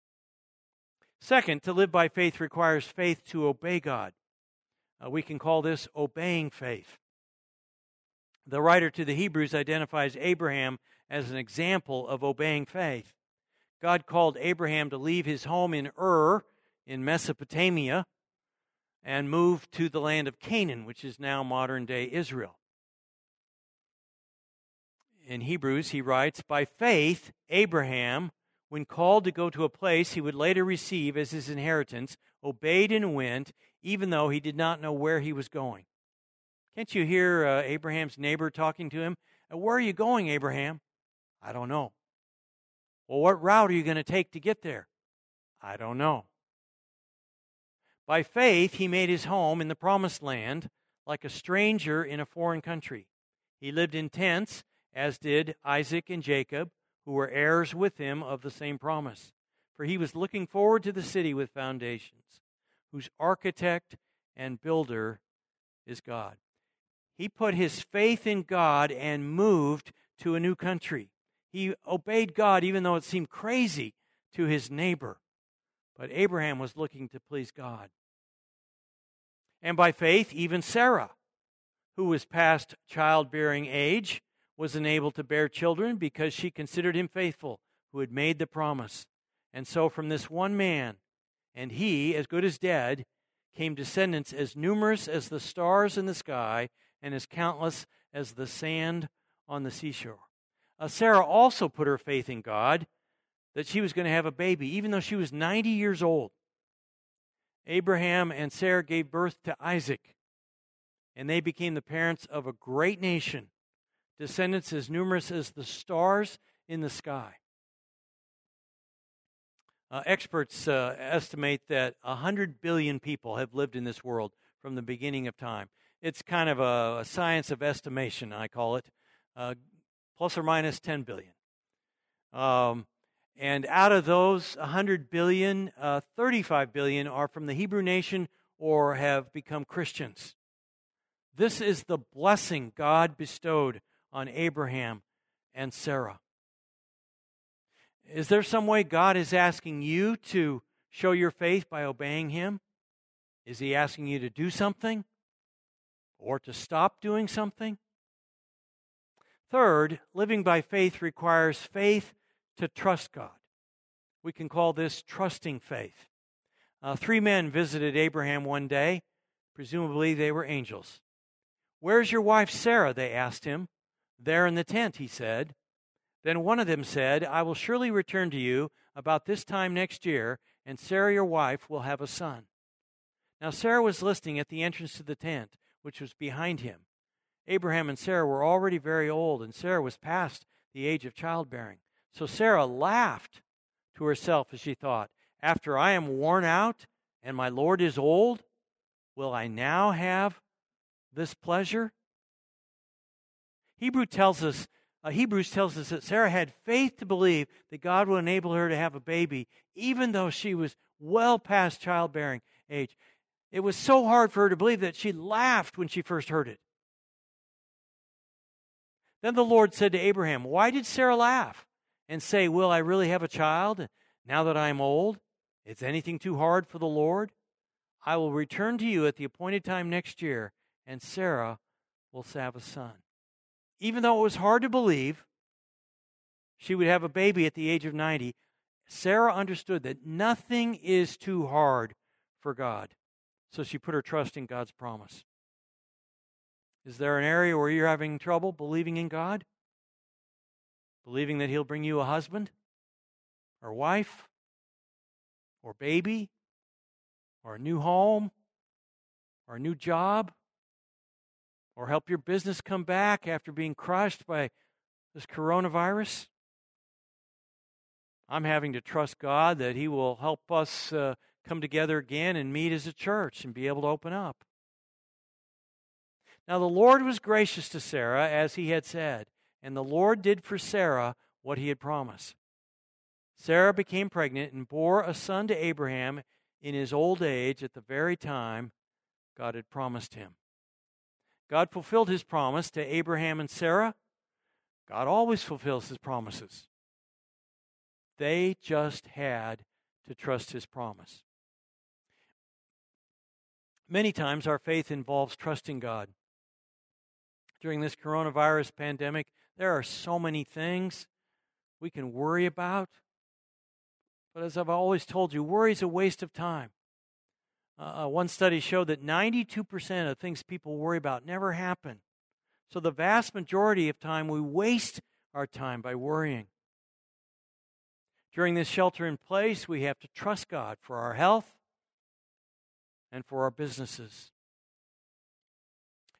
Second, 1.19 1.63
to 1.63 1.73
live 1.73 1.91
by 1.91 2.07
faith 2.07 2.39
requires 2.39 2.85
faith 2.85 3.23
to 3.27 3.47
obey 3.47 3.79
God. 3.79 4.13
Uh, 5.03 5.09
we 5.09 5.21
can 5.21 5.39
call 5.39 5.61
this 5.61 5.87
obeying 5.95 6.49
faith. 6.49 6.97
The 8.47 8.61
writer 8.61 8.89
to 8.89 9.05
the 9.05 9.15
Hebrews 9.15 9.53
identifies 9.53 10.17
Abraham 10.19 10.79
as 11.09 11.29
an 11.29 11.37
example 11.37 12.07
of 12.07 12.23
obeying 12.23 12.65
faith. 12.65 13.13
God 13.81 14.05
called 14.05 14.37
Abraham 14.39 14.89
to 14.91 14.97
leave 14.97 15.25
his 15.25 15.45
home 15.45 15.73
in 15.73 15.91
Ur 15.99 16.43
in 16.85 17.03
Mesopotamia 17.03 18.05
and 19.03 19.29
move 19.29 19.69
to 19.71 19.89
the 19.89 19.99
land 19.99 20.27
of 20.27 20.39
Canaan, 20.39 20.85
which 20.85 21.03
is 21.03 21.19
now 21.19 21.43
modern 21.43 21.85
day 21.85 22.07
Israel. 22.11 22.59
In 25.27 25.41
Hebrews, 25.41 25.89
he 25.89 26.01
writes, 26.01 26.43
By 26.47 26.65
faith, 26.65 27.31
Abraham, 27.49 28.31
when 28.69 28.85
called 28.85 29.23
to 29.23 29.31
go 29.31 29.49
to 29.49 29.63
a 29.63 29.69
place 29.69 30.13
he 30.13 30.21
would 30.21 30.35
later 30.35 30.63
receive 30.63 31.17
as 31.17 31.31
his 31.31 31.49
inheritance, 31.49 32.17
obeyed 32.43 32.91
and 32.91 33.15
went, 33.15 33.51
even 33.81 34.11
though 34.11 34.29
he 34.29 34.39
did 34.39 34.55
not 34.55 34.81
know 34.81 34.93
where 34.93 35.19
he 35.19 35.33
was 35.33 35.49
going. 35.49 35.85
Can't 36.75 36.93
you 36.93 37.05
hear 37.05 37.45
uh, 37.45 37.61
Abraham's 37.63 38.17
neighbor 38.17 38.49
talking 38.49 38.89
to 38.91 39.01
him? 39.01 39.15
Where 39.49 39.75
are 39.75 39.81
you 39.81 39.93
going, 39.93 40.29
Abraham? 40.29 40.79
I 41.41 41.51
don't 41.51 41.67
know. 41.67 41.91
Well, 43.11 43.19
what 43.19 43.43
route 43.43 43.69
are 43.69 43.73
you 43.73 43.83
going 43.83 43.97
to 43.97 44.03
take 44.03 44.31
to 44.31 44.39
get 44.39 44.61
there? 44.61 44.87
I 45.61 45.75
don't 45.75 45.97
know. 45.97 46.27
By 48.07 48.23
faith, 48.23 48.75
he 48.75 48.87
made 48.87 49.09
his 49.09 49.25
home 49.25 49.59
in 49.59 49.67
the 49.67 49.75
promised 49.75 50.23
land 50.23 50.69
like 51.05 51.25
a 51.25 51.29
stranger 51.29 52.05
in 52.05 52.21
a 52.21 52.25
foreign 52.25 52.61
country. 52.61 53.07
He 53.59 53.69
lived 53.69 53.95
in 53.95 54.07
tents, 54.07 54.63
as 54.93 55.17
did 55.17 55.55
Isaac 55.65 56.09
and 56.09 56.23
Jacob, 56.23 56.69
who 57.05 57.11
were 57.11 57.27
heirs 57.27 57.75
with 57.75 57.97
him 57.97 58.23
of 58.23 58.43
the 58.43 58.49
same 58.49 58.79
promise. 58.79 59.33
For 59.75 59.83
he 59.83 59.97
was 59.97 60.15
looking 60.15 60.47
forward 60.47 60.81
to 60.83 60.93
the 60.93 61.03
city 61.03 61.33
with 61.33 61.49
foundations, 61.49 62.39
whose 62.93 63.09
architect 63.19 63.97
and 64.37 64.61
builder 64.61 65.19
is 65.85 65.99
God. 65.99 66.37
He 67.17 67.27
put 67.27 67.55
his 67.55 67.81
faith 67.81 68.25
in 68.25 68.43
God 68.43 68.89
and 68.89 69.29
moved 69.29 69.91
to 70.19 70.35
a 70.35 70.39
new 70.39 70.55
country. 70.55 71.10
He 71.51 71.73
obeyed 71.87 72.33
God 72.33 72.63
even 72.63 72.83
though 72.83 72.95
it 72.95 73.03
seemed 73.03 73.29
crazy 73.29 73.93
to 74.33 74.45
his 74.45 74.71
neighbor. 74.71 75.19
But 75.97 76.09
Abraham 76.11 76.59
was 76.59 76.77
looking 76.77 77.09
to 77.09 77.19
please 77.19 77.51
God. 77.51 77.89
And 79.61 79.77
by 79.77 79.91
faith, 79.91 80.33
even 80.33 80.61
Sarah, 80.61 81.11
who 81.95 82.05
was 82.05 82.25
past 82.25 82.75
childbearing 82.87 83.67
age, 83.67 84.23
was 84.57 84.75
enabled 84.75 85.15
to 85.15 85.23
bear 85.23 85.47
children 85.47 85.97
because 85.97 86.33
she 86.33 86.49
considered 86.49 86.95
him 86.95 87.07
faithful 87.07 87.59
who 87.91 87.99
had 87.99 88.11
made 88.11 88.39
the 88.39 88.47
promise. 88.47 89.05
And 89.53 89.67
so 89.67 89.89
from 89.89 90.09
this 90.09 90.29
one 90.29 90.55
man, 90.55 90.95
and 91.53 91.73
he, 91.73 92.15
as 92.15 92.27
good 92.27 92.45
as 92.45 92.57
dead, 92.57 93.05
came 93.55 93.75
descendants 93.75 94.31
as 94.31 94.55
numerous 94.55 95.07
as 95.07 95.27
the 95.27 95.39
stars 95.39 95.97
in 95.97 96.05
the 96.05 96.15
sky 96.15 96.69
and 97.01 97.13
as 97.13 97.25
countless 97.25 97.85
as 98.13 98.33
the 98.33 98.47
sand 98.47 99.09
on 99.47 99.63
the 99.63 99.71
seashore. 99.71 100.19
Uh, 100.81 100.87
Sarah 100.87 101.23
also 101.23 101.69
put 101.69 101.85
her 101.85 101.99
faith 101.99 102.27
in 102.27 102.41
God 102.41 102.87
that 103.53 103.67
she 103.67 103.81
was 103.81 103.93
going 103.93 104.05
to 104.05 104.11
have 104.11 104.25
a 104.25 104.31
baby, 104.31 104.67
even 104.75 104.89
though 104.89 104.99
she 104.99 105.15
was 105.15 105.31
90 105.31 105.69
years 105.69 106.01
old. 106.01 106.31
Abraham 107.67 108.31
and 108.31 108.51
Sarah 108.51 108.83
gave 108.83 109.11
birth 109.11 109.35
to 109.43 109.55
Isaac, 109.59 110.15
and 111.15 111.29
they 111.29 111.39
became 111.39 111.75
the 111.75 111.83
parents 111.83 112.25
of 112.31 112.47
a 112.47 112.53
great 112.53 112.99
nation, 112.99 113.49
descendants 114.17 114.73
as 114.73 114.89
numerous 114.89 115.29
as 115.29 115.51
the 115.51 115.63
stars 115.63 116.39
in 116.67 116.81
the 116.81 116.89
sky. 116.89 117.35
Uh, 119.91 120.01
experts 120.07 120.67
uh, 120.67 120.95
estimate 120.97 121.61
that 121.69 121.93
100 122.01 122.59
billion 122.59 122.99
people 122.99 123.35
have 123.35 123.53
lived 123.53 123.75
in 123.75 123.83
this 123.83 124.03
world 124.03 124.31
from 124.63 124.73
the 124.73 124.81
beginning 124.81 125.27
of 125.27 125.37
time. 125.37 125.69
It's 126.01 126.23
kind 126.23 126.49
of 126.49 126.59
a, 126.59 127.01
a 127.01 127.05
science 127.05 127.51
of 127.51 127.61
estimation, 127.61 128.33
I 128.33 128.47
call 128.47 128.77
it. 128.77 128.85
Uh, 129.35 129.53
plus 130.21 130.37
or 130.37 130.43
minus 130.43 130.79
10 130.79 131.01
billion. 131.01 131.31
Um, 132.31 132.85
and 133.39 133.65
out 133.65 133.91
of 133.91 134.05
those 134.05 134.55
100 134.57 135.09
billion, 135.09 135.71
uh, 135.81 136.01
35 136.15 136.71
billion 136.71 137.07
are 137.07 137.27
from 137.27 137.47
the 137.47 137.55
Hebrew 137.55 137.81
nation 137.81 138.27
or 138.59 138.93
have 138.93 139.33
become 139.33 139.65
Christians. 139.65 140.35
This 141.35 141.59
is 141.59 141.85
the 141.85 141.97
blessing 141.97 142.71
God 142.77 143.17
bestowed 143.17 143.81
on 144.13 144.27
Abraham 144.27 145.01
and 145.55 145.73
Sarah. 145.73 146.19
Is 148.07 148.27
there 148.27 148.43
some 148.43 148.67
way 148.67 148.83
God 148.83 149.17
is 149.17 149.33
asking 149.33 149.81
you 149.81 150.17
to 150.17 150.61
show 150.91 151.13
your 151.13 151.31
faith 151.31 151.67
by 151.67 151.83
obeying 151.83 152.29
Him? 152.29 152.59
Is 153.47 153.57
He 153.57 153.73
asking 153.73 154.05
you 154.05 154.19
to 154.19 154.29
do 154.29 154.51
something 154.51 155.03
or 156.19 156.37
to 156.37 156.53
stop 156.53 157.01
doing 157.01 157.27
something? 157.27 157.79
Third, 159.51 159.99
living 160.13 160.43
by 160.43 160.61
faith 160.61 161.01
requires 161.01 161.57
faith 161.57 162.13
to 162.57 162.69
trust 162.69 163.11
God. 163.11 163.31
We 164.23 164.31
can 164.31 164.47
call 164.47 164.71
this 164.71 165.01
trusting 165.01 165.59
faith. 165.59 166.07
Uh, 166.81 166.95
three 166.95 167.19
men 167.19 167.51
visited 167.51 167.97
Abraham 167.97 168.45
one 168.45 168.69
day. 168.69 169.03
Presumably, 169.53 170.13
they 170.13 170.31
were 170.31 170.45
angels. 170.45 171.01
Where's 171.81 172.13
your 172.13 172.21
wife 172.21 172.49
Sarah? 172.49 172.93
They 172.93 173.11
asked 173.11 173.43
him. 173.43 173.67
There 174.17 174.47
in 174.47 174.55
the 174.55 174.63
tent, 174.63 174.97
he 174.97 175.07
said. 175.07 175.53
Then 176.23 176.43
one 176.43 176.59
of 176.59 176.67
them 176.67 176.83
said, 176.85 177.25
I 177.25 177.41
will 177.41 177.55
surely 177.55 177.91
return 177.91 178.29
to 178.31 178.37
you 178.37 178.71
about 178.95 179.25
this 179.25 179.43
time 179.43 179.73
next 179.73 180.05
year, 180.05 180.39
and 180.65 180.79
Sarah, 180.79 181.11
your 181.11 181.25
wife, 181.25 181.69
will 181.69 181.81
have 181.81 181.99
a 181.99 182.07
son. 182.07 182.43
Now, 183.41 183.49
Sarah 183.49 183.81
was 183.81 184.03
listening 184.03 184.39
at 184.39 184.49
the 184.49 184.63
entrance 184.63 184.93
to 184.93 185.03
the 185.03 185.15
tent, 185.15 185.57
which 185.81 185.99
was 185.99 186.13
behind 186.13 186.61
him. 186.61 186.81
Abraham 187.47 187.89
and 187.89 187.97
Sarah 187.97 188.25
were 188.25 188.45
already 188.45 188.77
very 188.77 189.09
old, 189.09 189.41
and 189.41 189.53
Sarah 189.53 189.81
was 189.81 189.97
past 189.97 190.45
the 190.73 190.85
age 190.85 191.05
of 191.05 191.13
childbearing. 191.13 191.77
So 192.13 192.25
Sarah 192.25 192.65
laughed 192.65 193.41
to 193.95 194.05
herself 194.05 194.53
as 194.53 194.59
she 194.59 194.73
thought, 194.73 195.09
After 195.41 195.77
I 195.77 195.91
am 195.91 196.17
worn 196.17 196.43
out 196.43 196.85
and 197.23 197.35
my 197.35 197.49
Lord 197.49 197.81
is 197.81 197.97
old, 197.97 198.43
will 199.15 199.33
I 199.33 199.47
now 199.47 199.91
have 199.91 200.41
this 201.13 201.33
pleasure? 201.33 201.91
Hebrew 203.77 204.05
tells 204.05 204.43
us, 204.43 204.67
uh, 205.03 205.09
Hebrews 205.09 205.49
tells 205.49 205.77
us 205.77 205.89
that 205.89 206.03
Sarah 206.03 206.29
had 206.29 206.53
faith 206.65 206.97
to 206.97 207.05
believe 207.05 207.47
that 207.71 207.81
God 207.81 208.07
would 208.07 208.19
enable 208.19 208.53
her 208.53 208.69
to 208.69 208.77
have 208.77 208.93
a 208.93 208.99
baby, 208.99 209.47
even 209.75 210.11
though 210.11 210.29
she 210.29 210.53
was 210.53 210.75
well 210.99 211.39
past 211.39 211.81
childbearing 211.81 212.41
age. 212.69 212.95
It 213.51 213.61
was 213.61 213.75
so 213.75 214.05
hard 214.05 214.31
for 214.31 214.43
her 214.43 214.49
to 214.49 214.55
believe 214.55 214.81
that 214.81 214.95
she 214.95 215.11
laughed 215.11 215.77
when 215.77 215.87
she 215.87 216.01
first 216.01 216.29
heard 216.29 216.47
it. 216.47 216.59
Then 219.21 219.35
the 219.35 219.45
Lord 219.45 219.73
said 219.73 219.91
to 219.91 219.99
Abraham, 219.99 220.43
Why 220.43 220.71
did 220.71 220.85
Sarah 220.85 221.15
laugh 221.15 221.65
and 222.09 222.21
say, 222.21 222.47
Will 222.47 222.71
I 222.71 222.79
really 222.79 223.09
have 223.09 223.23
a 223.23 223.27
child 223.27 223.87
now 224.25 224.43
that 224.43 224.57
I 224.57 224.69
am 224.69 224.81
old? 224.81 225.19
Is 225.65 225.83
anything 225.83 226.17
too 226.17 226.37
hard 226.37 226.67
for 226.67 226.79
the 226.79 226.87
Lord? 226.87 227.31
I 228.03 228.17
will 228.17 228.31
return 228.31 228.77
to 228.79 228.85
you 228.85 229.05
at 229.05 229.15
the 229.15 229.23
appointed 229.23 229.63
time 229.63 229.89
next 229.89 230.21
year, 230.21 230.51
and 230.87 231.01
Sarah 231.01 231.59
will 232.11 232.25
have 232.33 232.55
a 232.55 232.61
son. 232.61 232.93
Even 233.79 234.01
though 234.01 234.19
it 234.19 234.23
was 234.23 234.35
hard 234.37 234.63
to 234.63 234.69
believe 234.69 235.25
she 236.57 236.75
would 236.75 236.87
have 236.87 237.03
a 237.03 237.09
baby 237.09 237.45
at 237.45 237.53
the 237.53 237.69
age 237.69 237.85
of 237.85 237.93
90, 237.93 238.33
Sarah 238.87 239.33
understood 239.33 239.83
that 239.83 240.05
nothing 240.05 240.75
is 240.75 241.15
too 241.15 241.47
hard 241.47 241.93
for 242.39 242.53
God. 242.53 242.89
So 243.51 243.63
she 243.63 243.77
put 243.77 243.93
her 243.93 244.01
trust 244.01 244.35
in 244.35 244.45
God's 244.45 244.71
promise. 244.71 245.23
Is 246.85 246.97
there 246.97 247.19
an 247.19 247.25
area 247.25 247.57
where 247.57 247.69
you're 247.69 247.87
having 247.87 248.17
trouble 248.17 248.51
believing 248.51 248.97
in 248.97 249.07
God? 249.07 249.45
Believing 251.05 251.37
that 251.37 251.49
He'll 251.49 251.63
bring 251.63 251.83
you 251.83 251.99
a 251.99 252.05
husband 252.05 252.49
or 253.61 253.71
wife 253.71 254.27
or 255.61 255.75
baby 255.79 256.29
or 257.43 257.55
a 257.55 257.59
new 257.59 257.79
home 257.79 258.31
or 259.47 259.55
a 259.57 259.59
new 259.59 259.75
job 259.75 260.31
or 261.75 261.87
help 261.87 262.09
your 262.09 262.17
business 262.17 262.61
come 262.61 262.83
back 262.83 263.27
after 263.27 263.51
being 263.51 263.75
crushed 263.75 264.25
by 264.25 264.49
this 265.13 265.25
coronavirus? 265.25 266.27
I'm 268.27 268.43
having 268.43 268.73
to 268.73 268.81
trust 268.81 269.19
God 269.19 269.59
that 269.59 269.75
He 269.75 269.87
will 269.87 270.15
help 270.15 270.51
us 270.51 270.91
uh, 270.93 271.15
come 271.45 271.61
together 271.61 271.97
again 271.97 272.35
and 272.35 272.53
meet 272.53 272.71
as 272.71 272.87
a 272.87 272.93
church 272.93 273.43
and 273.43 273.53
be 273.53 273.67
able 273.67 273.81
to 273.81 273.87
open 273.87 274.13
up. 274.13 274.45
Now, 276.51 276.59
the 276.59 276.65
Lord 276.67 277.03
was 277.03 277.19
gracious 277.19 277.69
to 277.69 277.79
Sarah, 277.79 278.27
as 278.27 278.55
he 278.55 278.71
had 278.71 278.83
said, 278.83 279.27
and 279.63 279.73
the 279.73 279.81
Lord 279.81 280.21
did 280.21 280.43
for 280.43 280.57
Sarah 280.57 281.15
what 281.43 281.57
he 281.57 281.69
had 281.69 281.79
promised. 281.79 282.35
Sarah 283.37 283.73
became 283.73 284.09
pregnant 284.09 284.51
and 284.51 284.67
bore 284.67 285.01
a 285.01 285.13
son 285.13 285.47
to 285.47 285.55
Abraham 285.55 286.23
in 286.61 286.75
his 286.75 286.91
old 286.91 287.21
age 287.21 287.63
at 287.63 287.73
the 287.73 287.79
very 287.79 288.17
time 288.17 288.73
God 289.37 289.55
had 289.55 289.69
promised 289.69 290.15
him. 290.15 290.35
God 291.49 291.71
fulfilled 291.71 292.09
his 292.09 292.23
promise 292.23 292.69
to 292.71 292.81
Abraham 292.81 293.39
and 293.39 293.49
Sarah. 293.49 293.95
God 294.89 295.07
always 295.07 295.43
fulfills 295.43 295.87
his 295.87 295.99
promises. 295.99 296.67
They 298.17 298.57
just 298.61 299.07
had 299.07 299.63
to 300.05 300.13
trust 300.13 300.51
his 300.51 300.65
promise. 300.65 301.23
Many 303.87 304.11
times 304.11 304.45
our 304.45 304.59
faith 304.59 304.91
involves 304.91 305.37
trusting 305.37 305.79
God 305.79 306.09
during 307.61 307.79
this 307.79 307.95
coronavirus 307.95 308.75
pandemic, 308.75 309.27
there 309.57 309.71
are 309.71 309.83
so 309.83 310.17
many 310.17 310.43
things 310.43 311.07
we 311.79 311.89
can 311.89 312.11
worry 312.11 312.45
about. 312.45 312.89
But 314.33 314.43
as 314.43 314.57
I've 314.57 314.69
always 314.69 315.05
told 315.05 315.33
you, 315.33 315.43
worry 315.43 315.71
is 315.71 315.81
a 315.81 315.87
waste 315.87 316.23
of 316.23 316.33
time. 316.33 316.71
Uh, 317.77 318.03
uh 318.03 318.07
one 318.07 318.27
study 318.27 318.59
showed 318.59 318.87
that 318.87 319.05
92% 319.05 320.09
of 320.09 320.17
things 320.17 320.43
people 320.43 320.77
worry 320.77 320.97
about 320.97 321.25
never 321.25 321.53
happen. 321.53 321.99
So 322.71 322.79
the 322.79 322.91
vast 322.91 323.35
majority 323.35 323.89
of 323.89 323.99
time, 323.99 324.27
we 324.27 324.39
waste 324.39 325.01
our 325.33 325.45
time 325.45 325.81
by 325.81 325.95
worrying. 325.95 326.47
During 328.33 328.55
this 328.55 328.69
shelter 328.69 329.05
in 329.05 329.17
place, 329.17 329.67
we 329.67 329.83
have 329.83 329.99
to 329.99 330.07
trust 330.15 330.47
God 330.47 330.77
for 330.79 330.97
our 330.97 331.15
health 331.15 331.53
and 333.11 333.25
for 333.25 333.43
our 333.43 333.51
businesses. 333.51 334.31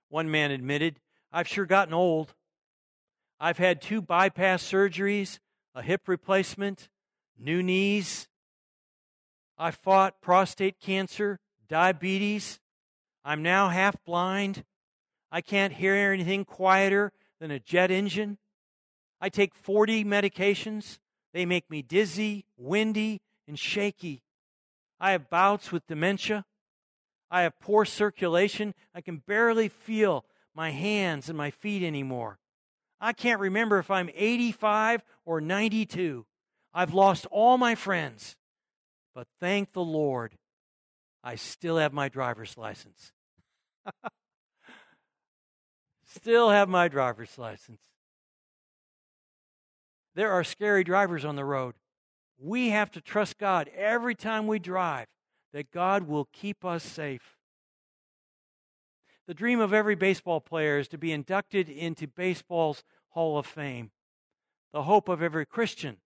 One 0.09 0.29
man 0.29 0.51
admitted 0.51 0.99
I've 1.33 1.47
sure 1.47 1.65
gotten 1.65 1.93
old. 1.93 2.33
I've 3.39 3.57
had 3.57 3.81
two 3.81 4.01
bypass 4.01 4.63
surgeries, 4.63 5.39
a 5.73 5.81
hip 5.81 6.07
replacement, 6.07 6.89
new 7.39 7.63
knees. 7.63 8.27
I 9.57 9.71
fought 9.71 10.21
prostate 10.21 10.79
cancer, 10.79 11.39
diabetes. 11.67 12.59
I'm 13.23 13.41
now 13.41 13.69
half 13.69 13.95
blind. 14.03 14.63
I 15.31 15.41
can't 15.41 15.73
hear 15.73 15.95
anything 15.95 16.43
quieter 16.43 17.13
than 17.39 17.51
a 17.51 17.59
jet 17.59 17.91
engine. 17.91 18.37
I 19.21 19.29
take 19.29 19.55
40 19.55 20.03
medications. 20.03 20.99
They 21.33 21.45
make 21.45 21.69
me 21.69 21.81
dizzy, 21.81 22.45
windy, 22.57 23.21
and 23.47 23.57
shaky. 23.57 24.23
I 24.99 25.11
have 25.11 25.29
bouts 25.29 25.71
with 25.71 25.87
dementia. 25.87 26.45
I 27.29 27.43
have 27.43 27.59
poor 27.59 27.85
circulation. 27.85 28.73
I 28.93 29.01
can 29.01 29.23
barely 29.25 29.69
feel 29.69 30.25
my 30.55 30.71
hands 30.71 31.29
and 31.29 31.37
my 31.37 31.51
feet 31.51 31.83
anymore. 31.83 32.39
I 32.99 33.13
can't 33.13 33.39
remember 33.39 33.79
if 33.79 33.89
I'm 33.89 34.09
85 34.13 35.03
or 35.25 35.41
92. 35.41 36.25
I've 36.73 36.93
lost 36.93 37.25
all 37.31 37.57
my 37.57 37.75
friends. 37.75 38.35
But 39.13 39.27
thank 39.39 39.73
the 39.73 39.83
Lord, 39.83 40.37
I 41.23 41.35
still 41.35 41.77
have 41.77 41.93
my 41.93 42.09
driver's 42.09 42.57
license. 42.57 43.11
still 46.05 46.49
have 46.49 46.69
my 46.69 46.87
driver's 46.87 47.37
license. 47.37 47.81
There 50.15 50.31
are 50.31 50.43
scary 50.43 50.83
drivers 50.83 51.25
on 51.25 51.35
the 51.35 51.45
road. 51.45 51.75
We 52.37 52.69
have 52.69 52.91
to 52.91 53.01
trust 53.01 53.37
God 53.37 53.69
every 53.75 54.15
time 54.15 54.47
we 54.47 54.59
drive 54.59 55.07
that 55.53 55.71
God 55.71 56.07
will 56.07 56.27
keep 56.31 56.65
us 56.65 56.83
safe. 56.83 57.37
The 59.27 59.33
dream 59.33 59.59
of 59.59 59.73
every 59.73 59.95
baseball 59.95 60.41
player 60.41 60.79
is 60.79 60.87
to 60.89 60.97
be 60.97 61.11
inducted 61.11 61.69
into 61.69 62.07
baseball's 62.07 62.83
Hall 63.09 63.37
of 63.37 63.45
Fame. 63.45 63.91
The 64.73 64.83
hope 64.83 65.09
of 65.09 65.21
every 65.21 65.45
Christian 65.45 65.97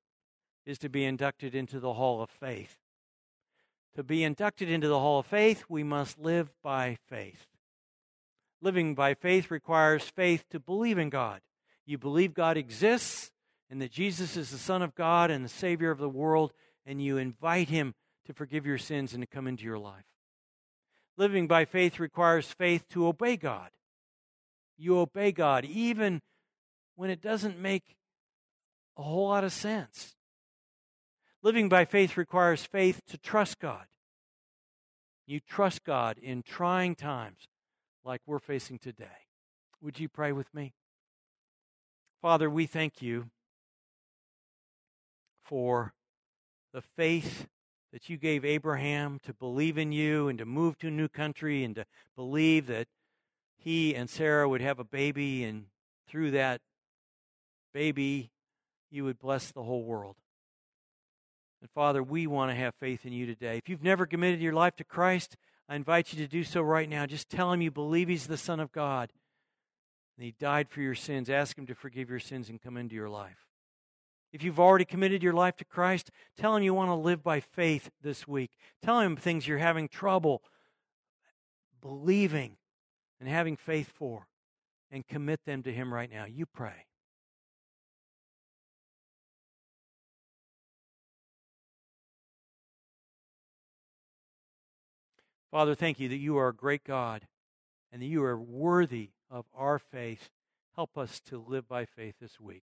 is 0.66 0.78
to 0.80 0.90
be 0.90 1.06
inducted 1.06 1.56
into 1.56 1.80
the 1.80 1.94
Hall 1.94 2.22
of 2.22 2.30
Faith. 2.30 2.78
To 3.96 4.04
be 4.04 4.24
inducted 4.24 4.70
into 4.70 4.88
the 4.88 5.00
Hall 5.00 5.20
of 5.20 5.26
Faith, 5.26 5.66
we 5.70 5.84
must 5.84 6.20
live 6.20 6.52
by 6.62 6.98
faith. 7.08 7.48
Living 8.62 8.96
by 8.96 9.14
faith 9.14 9.50
requires 9.50 10.04
faith 10.04 10.44
to 10.50 10.60
believe 10.60 10.98
in 10.98 11.10
God. 11.10 11.42
You 11.86 11.98
believe 11.98 12.34
God 12.34 12.58
exists 12.58 13.32
and 13.70 13.82
that 13.82 13.92
Jesus 13.92 14.36
is 14.36 14.50
the 14.50 14.58
Son 14.58 14.82
of 14.82 14.96
God 14.96 15.32
and 15.32 15.46
the 15.46 15.50
Savior 15.50 15.92
of 15.92 15.98
the 15.98 16.10
world, 16.10 16.54
and 16.86 17.02
you 17.02 17.18
invite 17.18 17.70
Him 17.70 17.94
to 18.26 18.34
forgive 18.34 18.66
your 18.66 18.78
sins 18.78 19.14
and 19.14 19.22
to 19.22 19.28
come 19.28 19.48
into 19.48 19.64
your 19.64 19.80
life. 19.80 20.06
Living 21.18 21.48
by 21.48 21.66
faith 21.66 22.00
requires 22.00 22.48
faith 22.48 22.88
to 22.90 23.08
obey 23.08 23.38
God. 23.38 23.70
You 24.78 25.00
obey 25.00 25.32
God 25.32 25.66
even 25.66 26.22
when 26.96 27.10
it 27.10 27.22
doesn't 27.22 27.60
make 27.60 27.96
a 28.98 29.04
whole 29.04 29.30
lot 29.30 29.44
of 29.44 29.54
sense. 29.54 30.16
Living 31.42 31.70
by 31.70 31.86
faith 31.86 32.18
requires 32.18 32.66
faith 32.66 33.02
to 33.08 33.18
trust 33.18 33.60
God. 33.60 33.86
You 35.28 35.40
trust 35.40 35.84
God 35.84 36.18
in 36.18 36.44
trying 36.44 36.96
times 36.96 37.48
like 38.04 38.22
we're 38.26 38.40
facing 38.40 38.80
today. 38.80 39.28
Would 39.82 40.00
you 40.00 40.10
pray 40.10 40.32
with 40.32 40.54
me? 40.54 40.74
Father, 42.22 42.50
we 42.50 42.66
thank 42.66 43.02
you 43.02 43.30
for 45.44 45.94
the 46.74 46.82
faith 46.82 47.48
that 47.96 48.10
you 48.10 48.18
gave 48.18 48.44
Abraham 48.44 49.20
to 49.24 49.34
believe 49.34 49.78
in 49.78 49.94
you 49.94 50.28
and 50.28 50.38
to 50.38 50.44
move 50.44 50.78
to 50.78 50.90
a 50.90 50.92
new 50.92 51.08
country 51.08 51.64
and 51.64 51.76
to 51.76 51.86
believe 52.18 52.68
that 52.68 52.90
he 53.56 53.96
and 53.96 54.10
Sarah 54.10 54.50
would 54.50 54.60
have 54.60 54.80
a 54.80 54.84
baby, 54.84 55.46
and 55.46 55.68
through 56.06 56.32
that 56.32 56.60
baby, 57.74 58.32
you 58.92 59.06
would 59.06 59.18
bless 59.18 59.50
the 59.50 59.64
whole 59.64 59.86
world. 59.86 60.18
And 61.62 61.70
Father, 61.72 62.04
we 62.04 62.28
want 62.28 62.52
to 62.52 62.56
have 62.56 62.76
faith 62.76 63.06
in 63.06 63.14
you 63.14 63.26
today. 63.26 63.56
If 63.56 63.70
you've 63.70 63.82
never 63.82 64.06
committed 64.06 64.42
your 64.42 64.52
life 64.52 64.76
to 64.76 64.84
Christ, 64.84 65.38
I 65.70 65.78
invite 65.78 66.12
you 66.12 66.20
to 66.20 66.28
do 66.28 66.44
so 66.44 66.62
right 66.62 66.90
now. 66.90 67.06
Just 67.06 67.30
tell 67.30 67.54
him 67.54 67.62
you 67.62 67.72
believe 67.72 68.10
he's 68.10 68.28
the 68.28 68.36
Son 68.36 68.60
of 68.60 68.74
God 68.74 69.14
and 70.18 70.26
he 70.26 70.36
died 70.38 70.68
for 70.68 70.82
your 70.82 70.96
sins. 70.96 71.30
Ask 71.30 71.58
him 71.58 71.66
to 71.68 71.76
forgive 71.76 72.10
your 72.10 72.20
sins 72.20 72.50
and 72.50 72.62
come 72.62 72.76
into 72.76 72.94
your 72.94 73.10
life. 73.10 73.45
If 74.36 74.44
you've 74.44 74.60
already 74.60 74.84
committed 74.84 75.24
your 75.24 75.32
life 75.32 75.56
to 75.56 75.64
Christ, 75.64 76.12
tell 76.36 76.58
Him 76.58 76.64
you 76.64 76.74
want 76.74 76.90
to 76.90 76.96
live 76.96 77.24
by 77.24 77.40
faith 77.40 77.90
this 78.02 78.28
week. 78.28 78.52
Tell 78.84 79.00
Him 79.00 79.16
things 79.16 79.48
you're 79.48 79.60
having 79.60 79.88
trouble 79.88 80.44
believing 81.82 82.58
and 83.22 83.30
having 83.30 83.56
faith 83.56 83.94
for. 83.96 84.28
and 84.92 85.08
commit 85.08 85.46
them 85.46 85.64
to 85.64 85.72
Him 85.72 85.94
right 85.94 86.12
now. 86.12 86.26
You 86.26 86.46
pray. 86.46 86.86
Father, 95.50 95.76
thank 95.76 95.98
you 95.98 96.10
that 96.10 96.18
you 96.18 96.36
are 96.38 96.50
a 96.50 96.54
great 96.54 96.84
God 96.84 97.26
and 97.90 98.02
that 98.02 98.08
you 98.08 98.22
are 98.22 98.38
worthy 98.38 99.12
of 99.32 99.46
our 99.56 99.80
faith. 99.80 100.30
Help 100.76 100.98
us 100.98 101.22
to 101.22 101.38
live 101.38 101.70
by 101.70 101.86
faith 101.86 102.16
this 102.20 102.38
week. 102.38 102.64